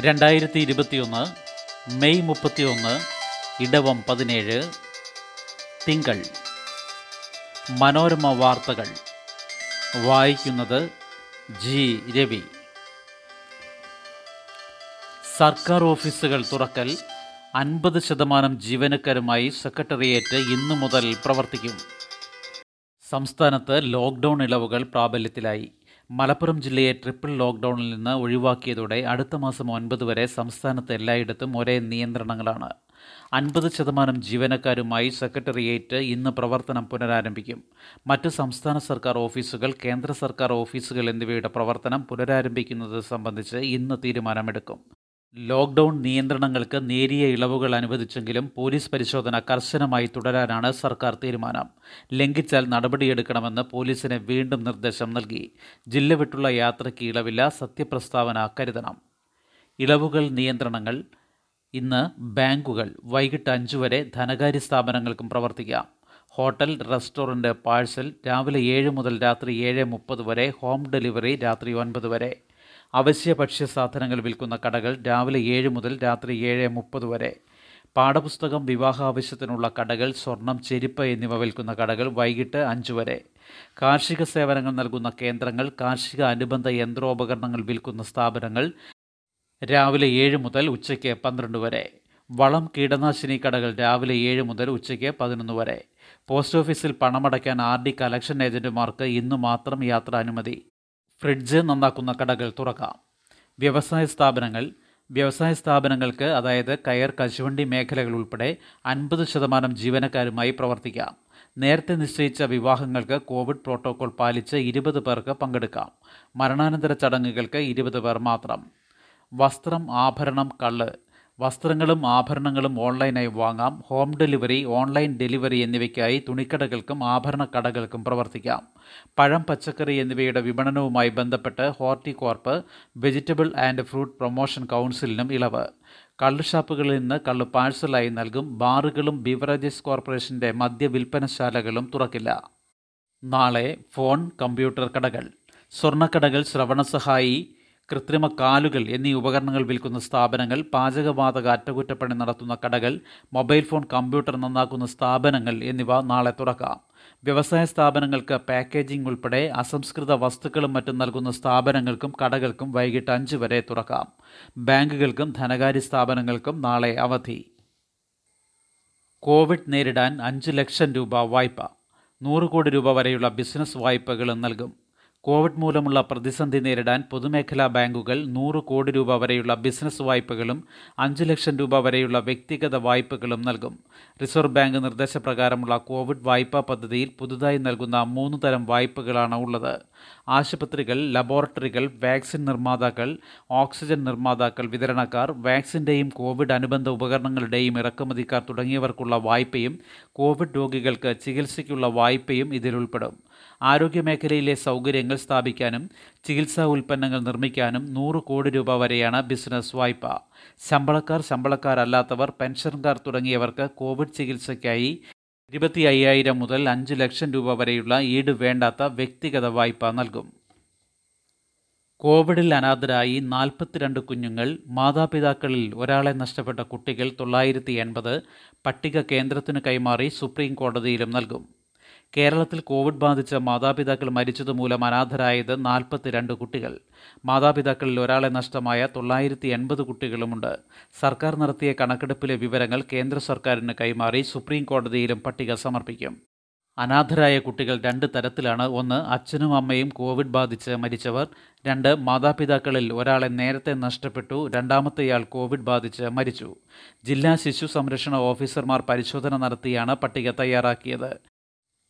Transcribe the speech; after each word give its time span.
രണ്ടായിരത്തി 0.00 0.58
ഇരുപത്തിയൊന്ന് 0.58 1.26
മെയ് 1.90 2.22
മുപ്പത്തിയൊന്ന് 2.22 3.00
ഇടവം 3.62 4.04
പതിനേഴ് 4.08 4.62
തിങ്കൾ. 5.88 6.22
മനോരമ 7.70 8.32
വാർത്തകൾ. 8.32 8.86
വായിക്കുന്നത് 10.06 10.90
ജി. 11.62 12.00
രവി. 12.16 12.42
സർക്കാർ 15.36 15.84
ഓഫീസുകൾ 15.84 16.44
തുറക്കൽ 16.52 16.96
അൻപത് 17.54 18.02
ശതമാനം 18.02 18.60
ജീവനക്കാരുമായി 18.60 19.48
സെക്രട്ടേറിയറ്റ് 19.48 20.36
ഇന്നു 20.36 20.74
മുതൽ 20.74 21.16
പ്രവർത്തിക്കും. 21.24 21.78
സംസ്ഥാനത്ത് 23.10 23.92
ലോക്ക്ഡൗൺ 23.92 24.42
ഇളവുകൾ 24.42 24.82
പ്രാബല്യത്തിലായി. 24.82 25.72
മലപ്പുറം 26.10 26.62
ജില്ലയെ 26.62 26.92
ട്രിപ്പിൾ 26.92 27.36
ലോക്ക്ഡൗണിൽ 27.36 27.94
നിന്ന് 27.94 28.10
ഒഴിവാക്കിയതോടെ 28.10 29.02
അടുത്ത 29.02 29.36
മാസം 29.36 29.70
ഒൻപത് 29.70 30.04
വരെ 30.04 30.26
സംസ്ഥാനത്ത് 30.26 30.92
എല്ലായിടത്തും 30.92 31.58
ഒരേ 31.58 31.78
നിയന്ത്രണങ്ങളാണ്. 31.78 32.70
അൻപത് 33.32 33.72
ശതമാനം 33.72 34.22
ജീവനക്കാരുമായി 34.22 35.08
സെക്രട്ടേറിയറ്റ് 35.08 35.96
ഇന്ന് 35.96 36.30
പ്രവർത്തനം 36.30 36.84
പുനരാരംഭിക്കും. 36.84 37.64
മറ്റ് 38.06 38.28
സംസ്ഥാന 38.28 38.78
സർക്കാർ 38.78 39.18
ഓഫീസുകൾ 39.18 39.74
കേന്ദ്ര 39.84 40.12
സർക്കാർ 40.12 40.52
ഓഫീസുകൾ 40.52 41.10
എന്നിവയുടെ 41.10 41.48
പ്രവർത്തനം 41.48 42.02
പുനരാരംഭിക്കുന്നത് 42.02 43.00
സംബന്ധിച്ച് 43.00 43.56
ഇന്ന് 43.56 43.94
തീരുമാനമെടുക്കും. 44.04 44.95
ലോക്ക്ഡൗൺ 45.34 46.02
നിയന്ത്രണങ്ങൾക്ക് 46.02 46.90
നേരിയ 46.90 47.26
ഇളവുകൾ 47.26 47.74
അനുവദിച്ചെങ്കിലും 47.74 48.52
പോലീസ് 48.54 48.90
പരിശോധന 48.90 49.38
കർശനമായി 49.38 50.06
തുടരാനാണ് 50.06 50.70
സർക്കാർ 50.72 51.14
തീരുമാനം. 51.24 51.66
ലംഘിച്ചാൽ 52.12 52.66
നടപടിയെടുക്കണമെന്ന് 52.66 53.62
പോലീസിന് 53.62 54.14
വീണ്ടും 54.14 54.64
നിർദ്ദേശം 54.64 55.10
നൽകി. 55.10 55.52
ജില്ല 55.88 56.14
വിട്ടുള്ള 56.14 56.48
യാത്രയ്ക്ക് 56.48 57.04
ഇളവില്ല 57.04 57.48
സത്യപ്രസ്താവന 57.48 58.48
കരുതണം. 58.60 58.96
ഇളവുകൾ 59.78 60.28
നിയന്ത്രണങ്ങൾ 60.28 61.04
ഇന്ന് 61.74 62.02
ബാങ്കുകൾ 62.20 62.96
വൈകിട്ട് 63.04 63.50
അഞ്ചു 63.50 63.76
വരെ 63.76 64.10
ധനകാര്യ 64.16 64.58
സ്ഥാപനങ്ങൾക്കും 64.58 65.28
പ്രവർത്തിക്കാം. 65.30 65.86
ഹോട്ടൽ 66.30 66.82
റെസ്റ്റോറന്റ് 66.92 67.52
പാഴ്സൽ 67.66 68.14
രാവിലെ 68.26 68.60
ഏഴ് 68.60 68.90
മുതൽ 68.90 69.22
രാത്രി 69.22 69.52
ഏഴ് 69.68 69.84
മുപ്പത് 69.84 70.22
വരെ 70.22 70.52
ഹോം 70.60 70.90
ഡെലിവറി 70.90 71.36
രാത്രി 71.36 71.72
ഒൻപത് 71.72 72.08
വരെ. 72.08 72.32
അവശ്യ 72.96 73.32
ഭക്ഷ്യ 73.32 73.66
സാധനങ്ങൾ 73.66 74.20
വിൽക്കുന്ന 74.20 74.58
കടകൾ 74.66 75.02
രാവിലെ 75.02 75.40
ഏഴ് 75.40 75.68
മുതൽ 75.68 75.98
രാത്രി 76.02 76.44
ഏഴ് 76.44 76.68
മുപ്പത് 76.68 77.04
വരെ. 77.04 77.36
പാഠപുസ്തകം 77.96 78.66
വിവാഹ 78.66 79.02
ആവശ്യത്തിനുള്ള 79.02 79.70
കടകൾ 79.80 80.12
സ്വർണം 80.12 80.62
ചെരുപ്പ് 80.62 81.04
എന്നിവ 81.04 81.36
വിൽക്കുന്ന 81.36 81.72
കടകൾ 81.72 82.08
വൈകിട്ട് 82.08 82.56
അഞ്ചു 82.56 82.92
വരെ. 82.92 83.24
കാർഷിക 83.82 84.22
സേവനങ്ങൾ 84.22 84.70
നൽകുന്ന 84.70 85.12
കേന്ദ്രങ്ങൾ 85.22 85.72
കാർഷിക 85.80 86.22
അനുബന്ധ 86.22 86.68
യന്ത്രോപകരണങ്ങൾ 86.68 87.60
വിൽക്കുന്ന 87.60 88.02
സ്ഥാപനങ്ങൾ 88.02 88.72
രാവിലെ 89.64 90.06
ഏഴ് 90.06 90.36
മുതൽ 90.36 90.66
ഉച്ചയ്ക്ക് 90.66 91.16
പന്ത്രണ്ട് 91.24 91.58
വരെ. 91.58 91.84
വളം 92.30 92.70
കീടനാശിനി 92.78 93.40
കടകൾ 93.46 93.74
രാവിലെ 93.74 94.14
ഏഴ് 94.14 94.42
മുതൽ 94.42 94.70
ഉച്ചയ്ക്ക് 94.70 95.12
പതിനൊന്ന് 95.20 95.52
വരെ. 95.52 95.84
പോസ്റ്റ് 96.28 96.58
ഓഫീസിൽ 96.58 96.92
പണമടയ്ക്കാൻ 96.92 97.62
ആർ 97.62 97.82
ഡി 97.82 97.96
കലക്ഷൻ 98.00 98.42
ഏജന്റുമാർക്ക് 98.42 99.04
ഇന്നു 99.04 99.36
മാത്രം 99.36 99.84
യാത്ര 99.84 100.16
അനുമതി 100.16 100.56
ഫ്രിഡ്ജ് 101.22 101.56
നന്നാക്കുന്ന 101.56 102.12
കടകൾ 102.12 102.52
തുറക്കാം. 102.58 102.98
വ്യവസായ 103.58 104.04
സ്ഥാപനങ്ങൾ 104.04 104.70
വ്യവസായ 105.10 105.54
സ്ഥാപനങ്ങൾക്ക് 105.54 106.24
അതായത് 106.24 106.78
കയർ 106.78 107.12
കശുവണ്ടി 107.20 107.64
മേഖലകൾ 107.64 108.12
ഉൾപ്പെടെ 108.12 108.56
അൻപത് 108.86 109.26
ശതമാനം 109.26 109.76
ജീവനക്കാരുമായി 109.76 110.50
പ്രവർത്തിക്കാം. 110.50 111.16
നേരത്തെ 111.58 111.94
നിശ്ചയിച്ച 111.94 112.42
വിവാഹങ്ങൾക്ക് 112.42 113.22
കോവിഡ് 113.22 113.56
പ്രോട്ടോകോൾ 113.56 114.08
പാലിച്ച് 114.08 114.56
ഇരുപത് 114.56 114.98
പേർക്ക് 114.98 115.32
പങ്കെടുക്കാം. 115.32 115.90
മരണാനന്തര 116.36 116.92
ചടങ്ങുകൾക്ക് 116.92 117.58
ഇരുപത് 117.58 118.00
പേർ 118.00 118.18
മാത്രം. 118.18 118.70
വസ്ത്രം 119.34 119.92
ആഭരണം 119.92 120.50
കള്ള് 120.62 120.90
വസ്ത്രങ്ങളും 121.40 122.06
ആഭരണങ്ങളും 122.06 122.80
ഓൺലൈനായി 122.80 123.26
വാങ്ങാം. 123.26 123.82
ഹോം 123.86 124.16
ഡെലിവറി 124.16 124.64
ഓൺലൈൻ 124.64 125.16
ഡെലിവറി 125.16 125.56
എന്നിവയ്ക്കായി 125.56 126.24
തുണിക്കടകൾക്കും 126.28 127.04
ആഭരണ 127.04 127.44
കടകൾക്കും 127.44 128.04
പ്രവർത്തിക്കാം. 128.04 128.66
പഴം 129.18 129.42
പച്ചക്കറി 129.42 129.94
എന്നിവയുടെ 129.94 130.40
വിപണനവുമായി 130.40 131.08
ബന്ധപ്പെട്ട് 131.08 131.70
Horticorp 131.70 132.64
vegetable 132.96 133.52
and 133.56 133.82
fruit 133.82 134.18
promotion 134.18 134.64
കൗൺസിലിനും 134.64 135.34
ഇളവ്. 135.34 135.66
കള്ള് 136.22 136.42
ഷാപ്പുകളിൽ 136.42 136.98
നിന്ന് 136.98 137.20
കള്ള് 137.28 137.46
പാഴ്സലായി 137.46 138.08
നൽകും. 138.08 138.58
ബാറുകളും 138.58 139.22
ബിവറേജസ് 139.22 139.82
കോർപ്പറേഷന്റെ 139.82 140.52
മദ്യ 140.52 140.86
വിൽപ്പനശാലകളും 140.86 141.90
തുറക്കില്ല. 141.94 142.50
നാളെ 143.24 143.76
ഫോൺ 143.92 144.30
കമ്പ്യൂട്ടർ 144.42 144.90
കടകൾ. 144.96 145.28
സ്വർണക്കടകൾ 145.70 146.42
ശ്രവണസഹായി 146.42 147.55
കൃത്രിമ 147.92 148.26
കാലുകൾ 148.40 148.88
എന്നീ 148.88 149.12
ഉപകരണങ്ങൾ 149.12 149.66
വിൽക്കുന്ന 149.66 149.98
സ്ഥാപനങ്ങൾ 149.98 150.62
പാചകവാതക 150.62 151.48
അറ്റകുറ്റപ്പണി 151.48 152.14
നടത്തുന്ന 152.14 152.56
കടകൾ 152.64 153.00
മൊബൈൽ 153.32 153.60
ഫോൺ 153.60 153.84
കമ്പ്യൂട്ടർ 153.92 154.36
നന്നാക്കുന്ന 154.36 154.86
സ്ഥാപനങ്ങൾ 154.86 155.64
എന്നിവ 155.64 156.00
നാളെ 156.00 156.32
തുറക്കാം. 156.40 156.80
വ്യവസായ 157.24 157.64
സ്ഥാപനങ്ങൾക്ക് 157.64 158.34
പാക്കേജിംഗ് 158.34 159.08
ഉൾപ്പെടെ 159.08 159.52
അസംസ്കൃത 159.54 160.12
വസ്തുക്കളും 160.12 160.72
മറ്റും 160.72 160.98
നൽകുന്ന 160.98 161.30
സ്ഥാപനങ്ങൾക്കും 161.30 162.12
കടകൾക്കും 162.24 162.72
വൈകിട്ട് 162.72 163.10
അഞ്ച് 163.10 163.36
വരെ 163.36 163.60
തുറക്കാം. 163.60 164.12
ബാങ്കുകൾക്കും 164.56 165.32
ധനകാര്യ 165.38 165.80
സ്ഥാപനങ്ങൾക്കും 165.80 166.62
നാളെ 166.62 166.96
അവധി. 167.00 167.50
കോവിഡ് 169.18 169.64
നേരിടാൻ 169.68 170.22
അഞ്ച് 170.22 170.50
ലക്ഷം 170.50 170.92
രൂപ 170.92 171.16
വായ്പ. 171.18 171.68
നൂറ് 172.22 172.44
കോടി 172.44 172.70
രൂപ 172.70 172.92
വരെയുള്ള 172.92 173.28
ബിസിനസ് 173.28 173.78
വായ്പകളും 173.78 174.40
നൽകും. 174.40 174.85
കോവിഡ് 175.26 175.60
മൂലമുള്ള 175.60 176.00
പ്രതിസന്ധി 176.00 176.58
നേരിടാൻ 176.58 177.02
പൊതുമേഖലാ 177.10 177.66
ബാങ്കുകൾ 177.66 178.24
നൂറ് 178.26 178.62
കോടി 178.62 178.92
രൂപ 178.92 179.16
വരെയുള്ള 179.16 179.54
ബിസിനസ് 179.54 180.02
വായ്പകളും 180.02 180.64
അഞ്ച് 180.98 181.24
ലക്ഷം 181.24 181.56
രൂപ 181.56 181.78
വരെയുള്ള 181.78 182.18
വ്യക്തിഗത 182.18 182.76
വായ്പകളും 182.76 183.42
നൽകും. 183.42 183.78
റിസർവ് 184.22 184.52
ബാങ്ക് 184.52 184.84
നിർദ്ദേശപ്രകാരമുള്ള 184.84 185.76
കോവിഡ് 185.76 186.22
വായ്പാ 186.22 186.60
പദ്ധതിയിൽ 186.60 187.10
പുതുതായി 187.18 187.58
നൽകുന്ന 187.58 188.02
മൂന്ന് 188.02 188.38
തരം 188.44 188.66
വായ്പകളാണ് 188.66 189.34
ഉള്ളത്. 189.34 189.80
ആശുപത്രികൾ 190.28 191.10
ലബോറട്ടറികൾ 191.10 191.90
വാക്സിൻ 192.04 192.44
നിർമ്മാതാക്കൾ 192.44 193.18
ഓക്സിജൻ 193.50 194.04
നിർമ്മാതാക്കൾ 194.04 194.66
വിതരണക്കാർ 194.66 195.32
വാക്സിന്റെയും 195.32 196.08
കോവിഡ് 196.08 196.52
അനുബന്ധ 196.52 196.88
ഉപകരണങ്ങളുടെയും 196.88 197.78
ഇറക്കുമതിക്കാർ 197.78 198.42
തുടങ്ങിയവർക്കുള്ള 198.50 199.16
വായ്പയും 199.16 199.78
കോവിഡ് 200.12 200.56
രോഗികൾക്ക് 200.56 201.14
ചികിത്സയ്ക്കുള്ള 201.24 201.86
വായ്പയും 201.86 202.54
ഇതിലുൾപ്പെടും 202.54 203.14
ആരോഗ്യമേഖലയിലെ 203.62 204.54
സൗകര്യങ്ങൾ 204.54 205.16
സ്ഥാപിക്കാനും 205.16 205.90
ചികിത്സാ 206.24 206.64
ഉൽപ്പന്നങ്ങൾ 206.64 207.20
നിർമ്മിക്കാനും 207.20 207.94
നൂറ് 207.94 208.22
കോടി 208.22 208.50
രൂപ 208.50 208.72
വരെയാണ് 208.72 209.22
ബിസിനസ് 209.22 209.76
വായ്പ. 209.76 210.18
ശമ്പളക്കാർ 210.70 211.20
ശമ്പളക്കാരല്ലാത്തവർ 211.20 212.32
പെൻഷൻകാർ 212.40 213.00
തുടങ്ങിയവർക്ക് 213.06 213.70
കോവിഡ് 213.70 214.14
ചികിത്സയ്ക്കായി 214.18 215.00
ഇരുപത്തി 215.52 215.80
അയ്യായിരം 215.80 216.38
മുതൽ 216.38 216.68
അഞ്ച് 216.68 216.94
ലക്ഷം 216.94 217.32
രൂപ 217.32 217.54
വരെയുള്ള 217.54 218.00
ഈട് 218.00 218.30
വേണ്ടാത്ത 218.30 218.82
വ്യക്തിഗത 218.82 219.46
വായ്പ 219.46 219.90
നൽകും. 219.90 220.32
കോവിഡിൽ 221.96 222.54
അനാഥരായി 222.54 223.18
നാൽപ്പത്തിരണ്ട് 223.18 224.00
കുഞ്ഞുങ്ങൾ 224.00 224.58
മാതാപിതാക്കളിൽ 224.68 225.74
ഒരാളെ 225.74 226.10
നഷ്ടപ്പെട്ട 226.10 226.60
കുട്ടികൾ 226.60 227.10
തൊള്ളായിരത്തി 227.20 227.72
എൺപത് 227.72 228.22
പട്ടിക 228.66 229.00
കേന്ദ്രത്തിന് 229.00 229.60
കൈമാറി 229.66 230.08
സുപ്രീം 230.08 230.54
കോടതിയിലും 230.54 231.10
നൽകും. 231.10 231.55
കേരളത്തിൽ 232.16 232.60
കോവിഡ് 232.60 232.94
ബാധിച്ച് 232.94 233.36
മാതാപിതാക്കൾ 233.36 234.10
മരിച്ചതുമൂലം 234.10 234.84
അനാഥരായത് 234.84 235.64
നാൽപ്പത്തിരണ്ട് 235.64 236.32
കുട്ടികൾ. 236.32 236.78
മാതാപിതാക്കളിൽ 237.24 238.00
ഒരാളെ 238.00 238.28
നഷ്ടമായ 238.28 238.88
തൊള്ളായിരത്തി 238.96 239.48
എൺപത് 239.48 239.82
കുട്ടികളുമുണ്ട്. 239.82 240.56
സർക്കാർ 241.00 241.36
നടത്തിയ 241.36 241.74
കണക്കെടുപ്പിലെ 241.80 242.34
വിവരങ്ങൾ 242.34 242.84
കേന്ദ്ര 242.92 243.18
സർക്കാരിന് 243.18 243.72
കൈമാറി 243.80 244.22
സുപ്രീം 244.22 244.64
കോടതിയിലും 244.64 245.20
പട്ടിക 245.20 245.54
സമർപ്പിക്കും. 245.54 246.16
അനാഥരായ 246.78 247.38
കുട്ടികൾ 247.38 247.80
രണ്ട് 247.80 248.06
തരത്തിലാണ്. 248.14 248.62
ഒന്ന് 248.62 248.94
അച്ഛനും 248.94 249.56
അമ്മയും 249.56 249.88
കോവിഡ് 249.88 250.34
ബാധിച്ച് 250.38 250.70
മരിച്ചവർ. 250.70 251.26
രണ്ട് 251.66 251.94
മാതാപിതാക്കളിൽ 252.00 252.92
ഒരാളെ 252.92 253.26
നേരത്തെ 253.26 253.74
നഷ്ടപ്പെട്ടു. 253.74 254.50
രണ്ടാമത്തെയാൾ 254.54 255.24
കോവിഡ് 255.24 255.68
ബാധിച്ച് 255.70 256.04
മരിച്ചു. 256.04 256.54
ജില്ലാ 257.04 257.34
ശിശു 257.34 257.66
സംരക്ഷണ 257.66 258.14
ഓഫീസർമാർ 258.14 258.82
പരിശോധന 258.88 259.36
നടത്തിയാണ് 259.36 259.94
പട്ടിക 259.94 260.30
തയ്യാറാക്കിയത്. 260.30 261.35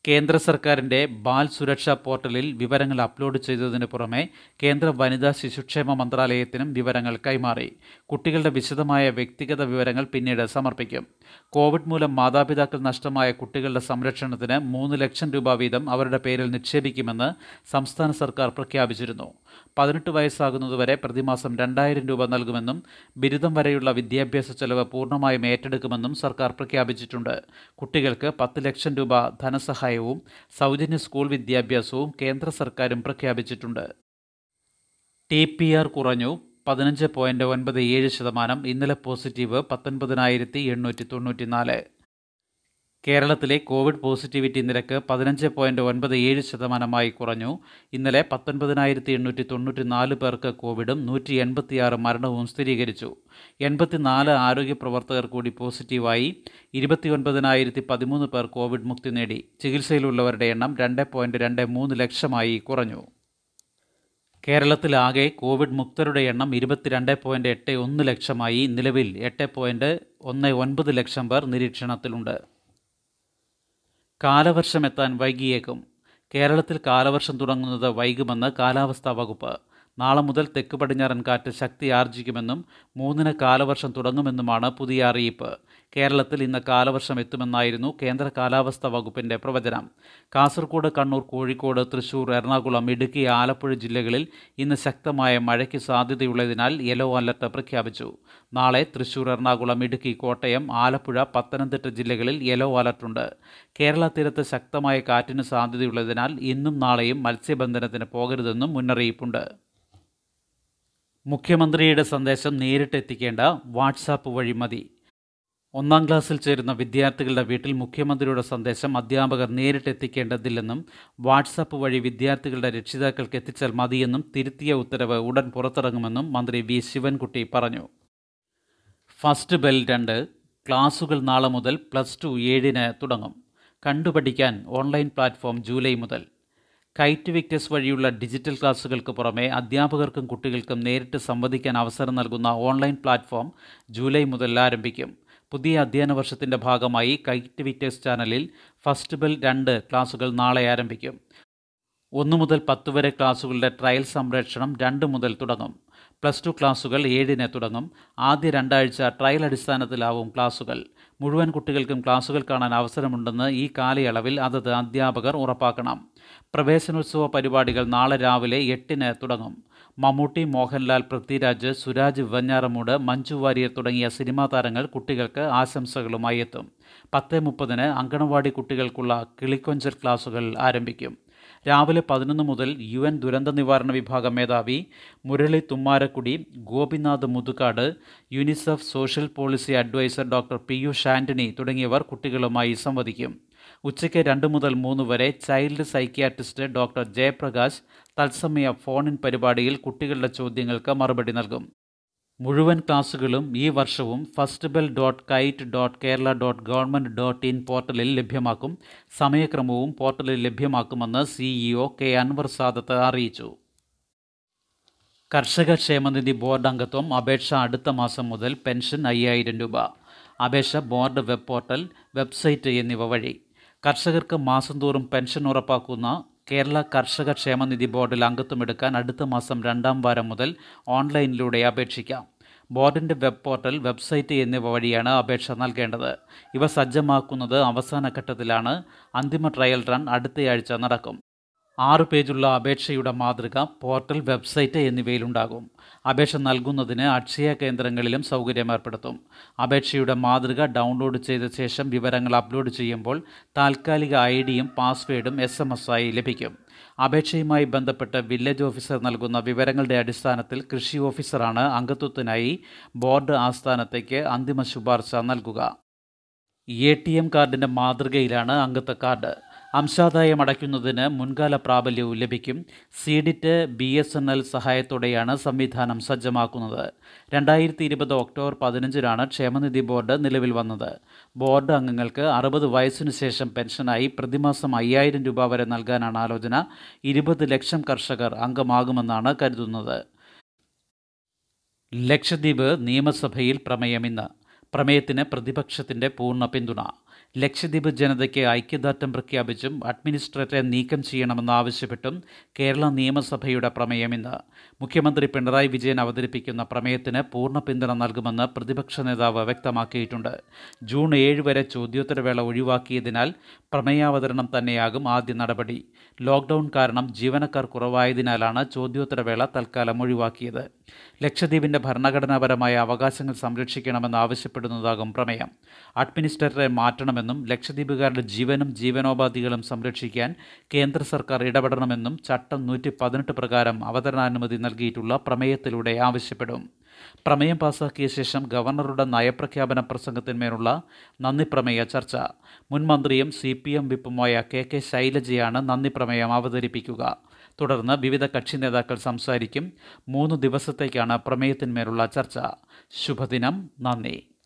കേന്ദ്ര 0.07 0.37
സർക്കാരിന്റെ 0.37 1.05
ബാൽ 1.05 1.47
സുരക്ഷാ 1.47 1.93
പോർട്ടലിൽ 1.93 2.45
വിവരങ്ങൾ 2.51 3.01
അപ്ലോഡ് 3.01 3.37
ചെയ്തതിന് 3.37 3.85
പുറമെ 3.85 4.27
കേന്ദ്ര 4.63 4.93
വനിതാ 4.95 5.31
ശിശുക്ഷേമ 5.31 5.93
മന്ത്രാലയത്തിനും 5.93 6.73
വിവരങ്ങൾ 6.73 7.19
കൈമാറി. 7.27 7.75
കുട്ടികളുടെ 8.05 8.49
വിശദമായ 8.49 9.09
വ്യക്തിഗത 9.09 9.63
വിവരങ്ങൾ 9.63 10.03
പിന്നീട് 10.03 10.45
സമർപ്പിക്കും. 10.45 11.07
കോവിഡ് 11.49 11.89
മൂലം 11.89 12.15
മാതാപിതാക്കൾ 12.15 12.79
നഷ്ടമായ 12.79 13.31
കുട്ടികളുടെ 13.31 13.79
സംരക്ഷണത്തിന് 13.79 14.59
മൂന്ന് 14.59 15.01
ലക്ഷം 15.01 15.31
രൂപ 15.31 15.53
വീതം 15.53 15.89
അവരുടെ 15.89 16.17
പേരിൽ 16.17 16.51
നിക്ഷേപിക്കുമെന്ന് 16.51 17.29
സംസ്ഥാന 17.71 18.11
സർക്കാർ 18.11 18.49
പ്രഖ്യാപിച്ചിരുന്നു. 18.49 19.33
പതിനെട്ട് 19.77 20.09
വയസ്സാകുന്നതുവരെ 20.09 20.95
പ്രതിമാസം 20.95 21.57
രണ്ടായിരം 21.57 22.07
രൂപ 22.07 22.25
നൽകുമെന്നും 22.25 22.83
ബിരുദം 23.17 23.53
വരെയുള്ള 23.53 23.91
വിദ്യാഭ്യാസ 23.91 24.51
ചെലവ് 24.51 24.85
പൂർണമായും 24.85 25.45
ഏറ്റെടുക്കുമെന്നും 25.45 26.15
സർക്കാർ 26.15 26.51
പ്രഖ്യാപിച്ചിട്ടുണ്ട്. 26.51 27.41
കുട്ടികൾക്ക് 27.75 28.31
പത്ത് 28.39 28.65
ലക്ഷം 28.65 28.95
രൂപ 28.95 29.29
ധനസഹായവും 29.29 30.21
സൗജന്യ 30.57 30.97
സ്കൂൾ 30.97 31.27
വിദ്യാഭ്യാസവും 31.27 32.11
കേന്ദ്ര 32.21 32.49
സർക്കാരും 32.49 33.03
പ്രഖ്യാപിച്ചിട്ടുണ്ട്. 33.03 33.85
ടി 35.31 35.45
പി 35.45 35.73
ആർ 35.73 35.87
കുറഞ്ഞു. 35.87 36.41
പതിനഞ്ച് 36.67 37.05
പോയിന്റ് 37.05 37.43
ഒൻപത് 37.43 37.79
ഏഴ് 37.81 38.07
ശതമാനം 38.07 38.67
ഇന്നലെ 38.67 38.95
പോസിറ്റീവ് 39.03 39.61
പത്തൊൻപതിനായിരത്തി 39.71 40.59
എണ്ണൂറ്റി 40.59 41.03
തൊണ്ണൂറ്റി 41.03 41.45
നാല് 41.45 41.96
കേരളത്തിലെ 43.07 43.57
കോവിഡ് 43.57 43.95
പോസിറ്റിവിറ്റി 43.95 44.61
നിരക്ക് 44.61 45.01
പതിനഞ്ച് 45.09 45.47
പോയിന്റ് 45.47 45.81
ഒൻപത് 45.81 46.15
ഏഴ് 46.15 46.41
ശതമാനമായി 46.41 47.09
കുറഞ്ഞു. 47.09 47.59
ഇന്നലെ 47.93 48.25
പത്തൊൻപതിനായിരത്തി 48.31 49.11
എണ്ണൂറ്റി 49.11 49.45
തൊണ്ണൂറ്റി 49.51 49.83
നാല് 49.83 50.15
പേർക്ക് 50.15 50.53
കോവിഡും 50.53 51.05
നൂറ്റി 51.05 51.33
എൺപത്തിയാറ് 51.33 51.95
മരണവും 51.95 52.47
സ്ഥിരീകരിച്ചു. 52.47 53.15
എൺപത്തിനാല് 53.61 54.29
ആരോഗ്യ 54.29 54.73
പ്രവർത്തകർ 54.73 55.25
കൂടി 55.25 55.49
പോസിറ്റീവായി. 55.49 56.43
ഇരുപത്തി 56.73 57.09
ഒൻപതിനായിരത്തി 57.09 57.83
പതിമൂന്ന് 57.89 58.27
പേർ 58.27 58.45
കോവിഡ് 58.45 58.83
മുക്തി 58.83 59.09
നേടി. 59.09 59.49
ചികിത്സയിലുള്ളവരുടെ 59.59 60.45
എണ്ണം 60.45 60.77
രണ്ട് 60.77 61.11
പോയിന്റ് 61.11 61.37
രണ്ട് 61.37 61.65
മൂന്ന് 61.65 61.99
ലക്ഷമായി 61.99 62.57
കുറഞ്ഞു. 62.57 63.07
കേരളത്തിലാകെ 64.47 65.27
കോവിഡ് 65.27 65.71
മുക്തരുടെ 65.71 66.19
എണ്ണം 66.19 66.55
ഇരുപത്തിരണ്ട് 66.55 67.21
പോയിന്റ് 67.23 67.49
എട്ട് 67.49 67.71
ഒന്ന് 67.71 68.07
ലക്ഷമായി. 68.07 68.65
നിലവിൽ 68.65 69.17
എട്ട് 69.17 69.47
പോയിന്റ് 69.55 69.99
ഒന്ന് 70.21 70.47
ഒൻപത് 70.47 70.97
ലക്ഷം 70.97 71.29
പേർ 71.29 71.45
നിരീക്ഷണത്തിലുണ്ട്. 71.45 72.56
കാലവർഷം 74.23 74.85
എത്താൻ 74.85 75.17
വൈകിയേക്കും. 75.17 75.83
കേരളത്തിൽ 76.35 76.79
കാലവർഷം 76.87 77.37
തുടങ്ങുന്നത് 77.37 77.89
വൈകുമെന്ന് 77.89 78.51
കാലാവസ്ഥാ 78.59 79.11
വകുപ്പ്. 79.11 79.59
നാളെ 79.99 80.21
മുതൽ 80.21 80.47
തെക്ക് 80.57 80.77
പടിഞ്ഞാറൻ 80.77 81.23
കാറ്റ് 81.27 81.51
ശക്തി 81.51 81.87
ആർജിക്കുമെന്നും 81.87 82.65
മൂന്നിന് 82.97 83.33
കാലവർഷം 83.41 83.93
തുടങ്ങുമെന്നുമാണ് 83.97 84.69
പുതിയ 84.69 85.05
അറിയിപ്പ്. 85.05 85.57
കേരളത്തിൽ 85.97 86.43
ഇന്ന് 86.43 86.59
കാലവർഷം 86.67 87.19
എത്തുമെന്നായിരുന്നു 87.19 87.93
കേന്ദ്ര 88.01 88.31
കാലാവസ്ഥാ 88.37 88.89
വകുപ്പിന്റെ 88.89 89.35
പ്രവചനം. 89.35 89.89
കാസർഗോഡ് 90.35 90.91
കണ്ണൂർ 90.97 91.21
കോഴിക്കോട് 91.21 91.81
തൃശൂർ 91.93 92.33
എറണാകുളം 92.33 92.91
ഇടുക്കി 92.91 93.23
ആലപ്പുഴ 93.23 93.73
ജില്ലകളിൽ 93.73 94.27
ഇന്ന് 94.57 94.75
ശക്തമായ 94.75 95.37
മഴയ്ക്ക് 95.37 95.77
സാധ്യതയുള്ളതിനാൽ 95.77 96.81
യെല്ലോ 96.81 97.17
അലർട്ട് 97.17 97.45
പ്രഖ്യാപിച്ചു. 97.45 98.17
നാളെ 98.53 98.85
തൃശൂർ 98.95 99.29
എറണാകുളം 99.29 99.83
ഇടുക്കി 99.83 100.13
കോട്ടയം 100.13 100.71
ആലപ്പുഴ 100.71 101.25
പത്തനംതിട്ട 101.35 101.87
ജില്ലകളിൽ 101.87 102.43
യെല്ലോ 102.43 102.79
അലർട്ടുണ്ട് 102.79 103.35
കേരള 103.79 104.07
തീരത്ത് 104.07 104.41
ശക്തമായ 104.41 104.99
കാറ്റിന് 104.99 105.41
സാധ്യതയുള്ളതിനാൽ 105.41 106.37
ഇന്നും 106.39 106.79
നാളെയും 106.79 107.23
മത്സ്യബന്ധനത്തിന് 107.23 108.05
പോകരുതെന്നും 108.05 108.73
മുന്നറിയിപ്പുണ്ട്. 108.73 109.66
മുഖ്യമന്ത്രിയുടെ 111.27 112.03
സന്ദേശം 112.03 112.57
നേരിട്ട് 112.57 112.97
എത്തിക്കേണ്ട 112.97 113.39
വാട്സാപ്പ് 113.65 114.29
വഴി 114.29 114.51
മതി. 114.51 114.89
ഒന്നാം 115.73 116.07
ക്ലാസ്സിൽ 116.07 116.37
ചേരുന്ന 116.37 116.71
വിദ്യാർത്ഥികളുടെ 116.71 117.43
വീട്ടിൽ 117.43 117.71
മുഖ്യമന്ത്രിയുടെ 117.71 118.41
സന്ദേശം 118.41 118.97
അധ്യാപകർ 118.97 119.49
നേരിട്ട് 119.49 119.89
എത്തിക്കേണ്ടതില്ലെന്നും 119.89 120.85
വാട്സാപ്പ് 121.19 121.75
വഴി 121.75 121.99
വിദ്യാർത്ഥികളുടെ 121.99 122.69
രക്ഷിതാക്കൾക്ക് 122.69 123.35
എത്തിച്ചാൽ 123.35 123.71
മതിയെന്നും 123.71 124.31
തിരുത്തിയ 124.35 124.73
ഉത്തരവ് 124.73 125.17
ഉടൻ 125.17 125.49
പുറത്തിറങ്ങുമെന്നും 125.49 126.33
മന്ത്രി 126.33 126.61
വി. 126.61 126.79
ശിവൻകുട്ടി 126.79 127.49
പറഞ്ഞു. 127.53 127.89
ഫസ്റ്റ് 129.19 129.55
ബെൽ 129.55 129.85
രണ്ട് 129.85 130.27
ക്ലാസുകൾ 130.67 131.19
നാളെ 131.19 131.47
മുതൽ 131.47 131.75
പ്ലസ് 131.75 132.19
ടു 132.23 132.39
ഏഴിന് 132.39 132.93
തുടങ്ങും. 133.03 133.43
കണ്ടുപഠിക്കാൻ 133.85 134.65
ഓൺലൈൻ 134.67 135.07
പ്ലാറ്റ്ഫോം 135.07 135.63
ജൂലൈ 135.63 135.95
മുതൽ. 135.95 136.25
കൈറ്റ് 136.99 137.31
വിക്റ്റസ് 137.31 137.73
വഴിയുള്ള 137.73 138.09
ഡിജിറ്റൽ 138.09 138.55
ക്ലാസുകൾക്ക് 138.55 139.11
പുറമെ 139.11 139.47
അധ്യാപകർക്കും 139.47 140.25
കുട്ടികൾക്കും 140.25 140.79
നേരിട്ട് 140.79 141.17
സംവദിക്കാൻ 141.17 141.77
അവസരം 141.77 142.15
നൽകുന്ന 142.15 142.47
ഓൺലൈൻ 142.47 142.93
പ്ലാറ്റ്ഫോം 142.93 143.51
ജൂലൈ 143.89 144.23
മുതൽ 144.23 144.59
ആരംഭിക്കും. 144.59 145.17
പുതിയ 145.51 145.79
അധ്യയന 145.79 146.11
വർഷത്തിന്റെ 146.11 146.57
ഭാഗമായി 146.57 147.23
കൈറ്റ് 147.27 147.63
വിക്ടേഴ്സ് 147.63 148.03
ചാനലിൽ 148.03 148.49
ഫസ്റ്റ് 148.85 149.17
ബെൽ 149.17 149.41
രണ്ട് 149.43 149.83
ക്ലാസുകൾ 149.83 150.31
നാളെ 150.31 150.67
ആരംഭിക്കും. 150.67 151.19
ഒന്നു 152.13 152.37
മുതൽ 152.37 152.61
പത്ത് 152.69 152.89
വരെ 152.89 153.09
ക്ലാസുകളുടെ 153.09 153.69
ട്രയൽ 153.69 154.03
സംരക്ഷണം 154.03 154.75
രണ്ട് 154.81 155.05
മുതൽ 155.05 155.37
തുടങ്ങും. 155.41 155.86
പ്ലസ് 156.23 156.45
ടു 156.45 156.49
ക്ലാസുകൾ 156.49 157.07
ഏഴിന് 157.07 157.47
തുടങ്ങും. 157.55 157.91
ആദ്യ 158.19 158.49
രണ്ടാഴ്ച 158.49 159.01
ട്രയൽ 159.01 159.45
അടിസ്ഥാനത്തിലാവും 159.45 160.29
ക്ലാസുകൾ 160.29 160.85
മുഴുവൻ 161.21 161.51
കുട്ടികൾക്കും 161.51 162.01
ക്ലാസുകൾ 162.01 162.43
കാണാൻ 162.49 162.73
അവസരമുണ്ടെന്ന് 162.73 163.49
ഈ 163.49 163.69
കാലയളവിൽ 163.77 164.41
അതത് 164.41 164.73
അധ്യാപകർ 164.73 165.37
ഉറപ്പാക്കണം. 165.37 166.07
പ്രവേശനോത്സവ 166.53 167.27
പരിപാടികൾ 167.27 167.85
നാളെ 167.85 168.17
രാവിലെ 168.17 168.57
എട്ടിന് 168.57 169.13
തുടങ്ങും. 169.23 169.63
മമ്മൂട്ടി 169.99 170.43
മോഹൻലാൽ 170.43 171.01
പൃഥ്വിരാജ് 171.01 171.71
സുരാജ് 171.71 172.21
വെഞ്ഞാറമൂട് 172.21 172.97
മഞ്ജു 172.97 173.35
വാര്യർ 173.35 173.69
തുടങ്ങിയ 173.77 174.09
സിനിമാ 174.09 174.49
താരങ്ങൾ 174.53 174.85
കുട്ടികൾക്ക് 174.85 175.41
ആശംസകളുമായി 175.41 176.39
എത്തും. 176.39 176.71
പത്ത് 177.13 177.39
മുപ്പതിന് 177.39 177.81
അങ്കണവാടി 177.81 178.49
കുട്ടികൾക്കുള്ള 178.49 179.25
കിളിക്കൊഞ്ചൽ 179.41 179.89
ക്ലാസുകൾ 179.89 180.55
ആരംഭിക്കും. 180.59 181.17
രാവിലെ 181.67 182.01
പതിനൊന്ന് 182.09 182.43
മുതൽ 182.43 182.69
യു 182.93 183.01
എൻ 183.09 183.15
ദുരന്ത 183.19 183.49
നിവാരണ 183.59 183.91
വിഭാഗം 183.91 184.33
മേധാവി 184.35 184.77
Murali 185.25 185.59
Thummarukudy 185.71 186.33
Gopinath 186.71 187.27
Muthukad 187.35 187.85
UNICEF 188.35 188.87
social 188.91 189.27
policy 189.37 189.73
adviser 189.81 190.25
doctor 190.35 190.57
Piyush 190.69 191.07
Antony 191.15 191.47
തുടങ്ങിയവർ 191.59 192.03
കുട്ടികളുമായി 192.11 192.73
സംവദിക്കും. 192.85 193.33
ഉച്ചയ്ക്ക് 193.83 194.21
രണ്ട് 194.29 194.47
മുതൽ 194.55 194.73
മൂന്ന് 194.85 195.03
വരെ 195.03 195.29
ചൈൽഡ് 195.47 195.87
സൈക്യാട്രിസ്റ്റ് 195.93 196.69
ഡോക്ടർ 196.77 197.03
ജയപ്രകാശ് 197.17 197.81
തത്സമയ 198.17 198.69
ഫോണിൻ 198.85 199.17
പരിപാടിയിൽ 199.25 199.75
കുട്ടികളുടെ 199.87 200.27
ചോദ്യങ്ങൾക്ക് 200.39 200.93
മറുപടി 201.01 201.35
നൽകും. 201.39 201.65
മുഴുവൻ 202.39 202.79
ക്ലാസുകളും 202.79 203.57
ഈ 203.57 203.69
വർഷവും 203.69 204.27
first 204.37 204.67
bell 204.67 204.87
dot 204.89 205.23
KITE 205.31 205.63
dot 205.63 205.97
Kerala 206.03 206.33
dot 206.33 206.63
government 206.63 207.09
dot 207.09 207.45
in 207.45 207.65
പോർട്ടലിൽ 207.69 208.15
ലഭ്യമാക്കും. 208.15 208.77
സമയക്രമവും 209.17 209.95
പോർട്ടലിൽ 209.99 210.43
ലഭ്യമാക്കുമെന്ന് 210.43 211.25
സിഇഒ 211.25 211.87
കെ 212.01 212.05
അൻവർ 212.05 212.47
സാദത്ത് 212.47 212.93
അറിയിച്ചു. 212.93 213.55
കർഷക 215.35 215.75
ക്ഷേമനിധി 215.75 216.31
ബോർഡ് 216.31 216.67
അംഗത്വം 216.67 217.13
അപേക്ഷ 217.13 217.53
അടുത്ത 217.53 217.89
മാസം 217.89 218.29
മുതൽ 218.29 218.57
പെൻഷൻ 218.65 219.07
അയ്യായിരം 219.07 219.59
രൂപ. 219.59 219.79
അപേക്ഷ 220.45 220.77
ബോർഡ് 220.77 221.19
വെബ് 221.19 221.47
പോർട്ടൽ 221.47 221.89
വെബ്സൈറ്റ് 222.15 222.69
എന്നിവ 222.69 223.05
വഴി. 223.05 223.41
കർഷകർക്ക് 223.87 224.35
മാസം 224.35 224.81
തോറും 224.81 225.09
പെൻഷൻ 225.13 225.47
ഉറപ്പാക്കുന്ന 225.47 226.23
കേരള 226.51 226.81
കർഷക 226.95 227.31
ക്ഷേമനിധി 227.31 227.85
ബോർഡിൽ 227.85 228.25
അംഗത്വമെടുക്കാൻ 228.25 228.97
അടുത്ത 228.97 229.23
മാസം 229.23 229.63
രണ്ടാം 229.63 230.01
വാരം 230.01 230.29
മുതൽ 230.29 230.55
ഓൺലൈനിലൂടെ 230.87 231.59
അപേക്ഷിക്കാം. 231.59 232.23
ബോർഡിന്റെ 232.71 233.15
വെബ് 233.15 233.43
പോർട്ടൽ 233.43 233.77
വെബ്സൈറ്റ് 233.77 234.35
എന്നിവ 234.35 234.69
വഴിയാണ് 234.69 235.09
അപേക്ഷ 235.09 235.51
നൽകേണ്ടത്. 235.51 236.11
ഇവ 236.55 236.67
സജ്ജമാക്കുന്നത് 236.67 237.61
അവസാന 237.61 238.11
ഘട്ടത്തിലാണ്. 238.17 238.83
അന്തിമ 239.15 239.47
ട്രയൽ 239.47 239.85
റൺ 239.85 240.09
അടുത്തയാഴ്ച 240.09 240.71
നടക്കും. 240.73 241.19
ആറ് 241.79 242.01
പേജുള്ള 242.01 242.47
അപേക്ഷയുടെ 242.47 243.11
മാതൃക 243.11 243.65
പോർട്ടൽ 243.81 244.19
വെബ്സൈറ്റ് 244.19 244.79
എന്നിവയിലുണ്ടാകും. 244.79 245.71
അപേക്ഷ 246.09 246.35
നൽകുന്നതിന് 246.35 247.01
അക്ഷയ 247.01 247.53
കേന്ദ്രങ്ങളിലും 247.53 248.23
സൗകര്യം 248.23 248.71
ഏർപ്പെടുത്തും. 248.71 249.19
അപേക്ഷയുടെ 249.63 250.13
മാതൃക 250.13 250.65
ഡൗൺലോഡ് 250.65 251.17
ചെയ്ത 251.17 251.41
ശേഷം 251.57 251.89
വിവരങ്ങൾ 251.89 252.35
അപ്ലോഡ് 252.35 252.69
ചെയ്യുമ്പോൾ 252.69 253.21
താൽക്കാലിക 253.57 254.15
ഐ 254.15 254.43
ഡിയും 254.43 254.67
പാസ്വേഡും 254.67 255.41
എസ് 255.41 255.61
എം 255.61 255.73
എസ് 255.73 255.91
ആയി 255.91 256.11
ലഭിക്കും. 256.11 256.57
അപേക്ഷയുമായി 257.03 257.63
ബന്ധപ്പെട്ട് 257.63 258.17
വില്ലേജ് 258.17 258.63
ഓഫീസർ 258.63 259.01
നൽകുന്ന 259.01 259.39
വിവരങ്ങളുടെ 259.39 259.95
അടിസ്ഥാനത്തിൽ 259.95 260.63
കൃഷി 260.73 260.97
ഓഫീസറാണ് 260.97 261.59
അംഗത്വത്തിനായി 261.59 262.59
ബോർഡ് 262.95 263.31
ആസ്ഥാനത്തേക്ക് 263.31 264.15
അന്തിമ 264.15 264.61
ശുപാർശ 264.61 265.15
നൽകുക. 265.15 265.77
എ 266.69 266.93
ടി 266.93 267.11
എം 267.11 267.29
കാർഡിന്റെ 267.35 267.67
മാതൃകയിലാണ് 267.67 268.51
അംഗത്വ 268.51 268.95
കാർഡ്. 269.03 269.46
അംശാദായം 269.77 270.41
അടയ്ക്കുന്നതിന് 270.41 271.07
മുൻകാല 271.07 271.55
പ്രാബല്യവും 271.55 272.15
ലഭിക്കും. 272.17 272.65
CDIT 273.03 273.65
B 273.65 273.89
S 274.01 274.17
N 274.17 274.31
L 274.31 274.41
സഹായത്തോടെയാണ് 274.43 275.35
സംവിധാനം 275.35 275.99
സജ്ജമാക്കുന്നത്. 275.99 276.93
രണ്ടായിരത്തി 277.33 277.83
ഇരുപത് 277.83 278.13
ഒക്ടോബർ 278.13 278.55
പതിനഞ്ചിനാണ് 278.61 279.25
ക്ഷേമനിധി 279.25 279.79
ബോർഡ് 279.79 280.25
നിലവിൽ 280.25 280.51
വന്നത്. 280.51 280.91
ബോർഡ് 281.37 281.71
അംഗങ്ങൾക്ക് 281.71 282.21
അറുപത് 282.21 282.65
വയസ്സിനു 282.65 283.11
ശേഷം 283.11 283.53
പെൻഷനായി 283.57 284.07
പ്രതിമാസം 284.19 284.75
അയ്യായിരം 284.75 285.23
രൂപ 285.25 285.45
വരെ 285.45 285.65
നൽകാനാണ് 285.65 286.17
ആലോചന. 286.17 286.65
ഇരുപത് 287.03 287.51
ലക്ഷം 287.51 287.83
കർഷകർ 287.89 288.35
അംഗമാകുമെന്നാണ് 288.35 289.35
കരുതുന്നത്. 289.41 290.05
ലക്ഷദ്വീപ് 291.95 292.87
നിയമസഭയിൽ 292.87 293.59
പ്രമേയം 293.67 294.07
ഇന്ന്. 294.07 294.27
പ്രമേയത്തിന് 294.73 295.23
പ്രതിപക്ഷത്തിന്റെ 295.33 296.07
പൂർണ 296.07 296.45
പിന്തുണ. 296.45 296.81
ലക്ഷദ്വീപ് 297.35 297.89
ജനതയ്ക്ക് 297.89 298.43
ഐക്യദാർഢ്യം 298.49 299.13
പ്രഖ്യാപിച്ചും 299.13 299.73
അഡ്മിനിസ്ട്രേറ്ററെ 299.85 300.61
നീക്കം 300.61 301.01
ചെയ്യണമെന്നാവശ്യപ്പെട്ടും 301.03 302.15
കേരള 302.59 302.85
നിയമസഭയുടെ 302.89 303.69
പ്രമേയം 303.77 304.13
ഇന്ന്. 304.13 304.35
മുഖ്യമന്ത്രി 304.81 305.25
പിണറായി 305.25 305.67
വിജയൻ 305.67 305.99
അവതരിപ്പിക്കുന്ന 306.01 306.63
പ്രമേയത്തിന് 306.71 307.21
പൂർണ 307.33 307.59
പിന്തുണ 307.59 307.93
നൽകുമെന്ന് 307.93 308.45
പ്രതിപക്ഷ 308.55 309.01
നേതാവ് 309.07 309.43
വ്യക്തമാക്കിയിട്ടുണ്ട്. 309.49 310.33
ജൂൺ 310.83 311.11
ഏഴ് 311.15 311.41
വരെ 311.41 311.63
ചോദ്യോത്തരവേള 311.75 312.41
ഒഴിവാക്കിയതിനാൽ 312.41 313.31
പ്രമേയാവതരണം 313.73 314.49
തന്നെയാകും 314.57 315.05
ആദ്യ 315.17 315.35
നടപടി. 315.43 315.79
ലോക്ക്ഡൌൺ 316.21 316.71
കാരണം 316.75 317.13
ജീവനക്കാർ 317.13 317.65
കുറവായതിനാലാണ് 317.65 318.65
ചോദ്യോത്തരവേള 318.73 319.45
തൽക്കാലം 319.55 320.01
ഒഴിവാക്കിയത്. 320.01 320.63
ലക്ഷദ്വീപിന്റെ 321.23 321.79
ഭരണഘടനാപരമായ 321.79 322.75
അവകാശങ്ങൾ 322.75 323.33
സംരക്ഷിക്കണമെന്ന് 323.33 324.17
ആവശ്യപ്പെടുന്നതാകും 324.17 325.13
പ്രമേയം. 325.13 325.49
അഡ്മിനിസ്ട്രേറ്ററെ 325.97 326.67
മാറ്റണമെന്നും 326.67 327.45
ലക്ഷദ്വീപുകാരുടെ 327.47 328.21
ജീവനും 328.21 328.75
ജീവനോപാധികളും 328.75 329.63
സംരക്ഷിക്കാൻ 329.63 330.35
കേന്ദ്ര 330.73 331.03
സർക്കാർ 331.03 331.43
ഇടപെടണമെന്നും 331.43 332.17
ചട്ടം 332.25 332.67
നൂറ്റി 332.67 332.93
പ്രകാരം 333.31 333.85
അവതരണാനുമതി 333.85 334.57
നൽകിയിട്ടുള്ള 334.57 335.19
പ്രമേയത്തിലൂടെ 335.27 335.97
ആവശ്യപ്പെടും. 335.97 336.69
പ്രമേയം 337.27 337.59
പാസാക്കിയ 337.59 338.07
ശേഷം 338.07 338.43
ഗവർണറുടെ 338.47 339.03
നയപ്രഖ്യാപന 339.03 339.79
പ്രസംഗത്തിന്മേലുള്ള 339.79 340.81
നന്ദി 341.21 341.45
പ്രമേയ 341.53 341.83
ചർച്ച. 341.83 342.17
മുൻ 342.71 342.87
മന്ത്രിയും 342.87 343.31
സി 343.31 343.61
പി 343.65 343.71
എം 343.71 343.87
വിപ്പുമായ 343.87 344.43
കെ 344.53 344.65
കെ 344.73 344.79
ശൈലജയാണ് 344.79 345.69
നന്ദി 345.69 345.91
പ്രമേയം 345.95 346.33
അവതരിപ്പിക്കുക. 346.33 347.17
തുടർന്ന് 347.61 347.97
വിവിധ 347.97 348.25
കക്ഷി 348.25 348.57
നേതാക്കൾ 348.57 348.95
സംസാരിക്കും. 348.95 349.73
മൂന്ന് 350.09 350.35
ദിവസത്തേക്കാണ് 350.35 351.19
പ്രമേയത്തിന്മേലുള്ള 351.27 352.05
ചർച്ച. 352.05 352.39
ശുഭദിനം. 352.91 353.69
നന്ദി. 353.79 354.36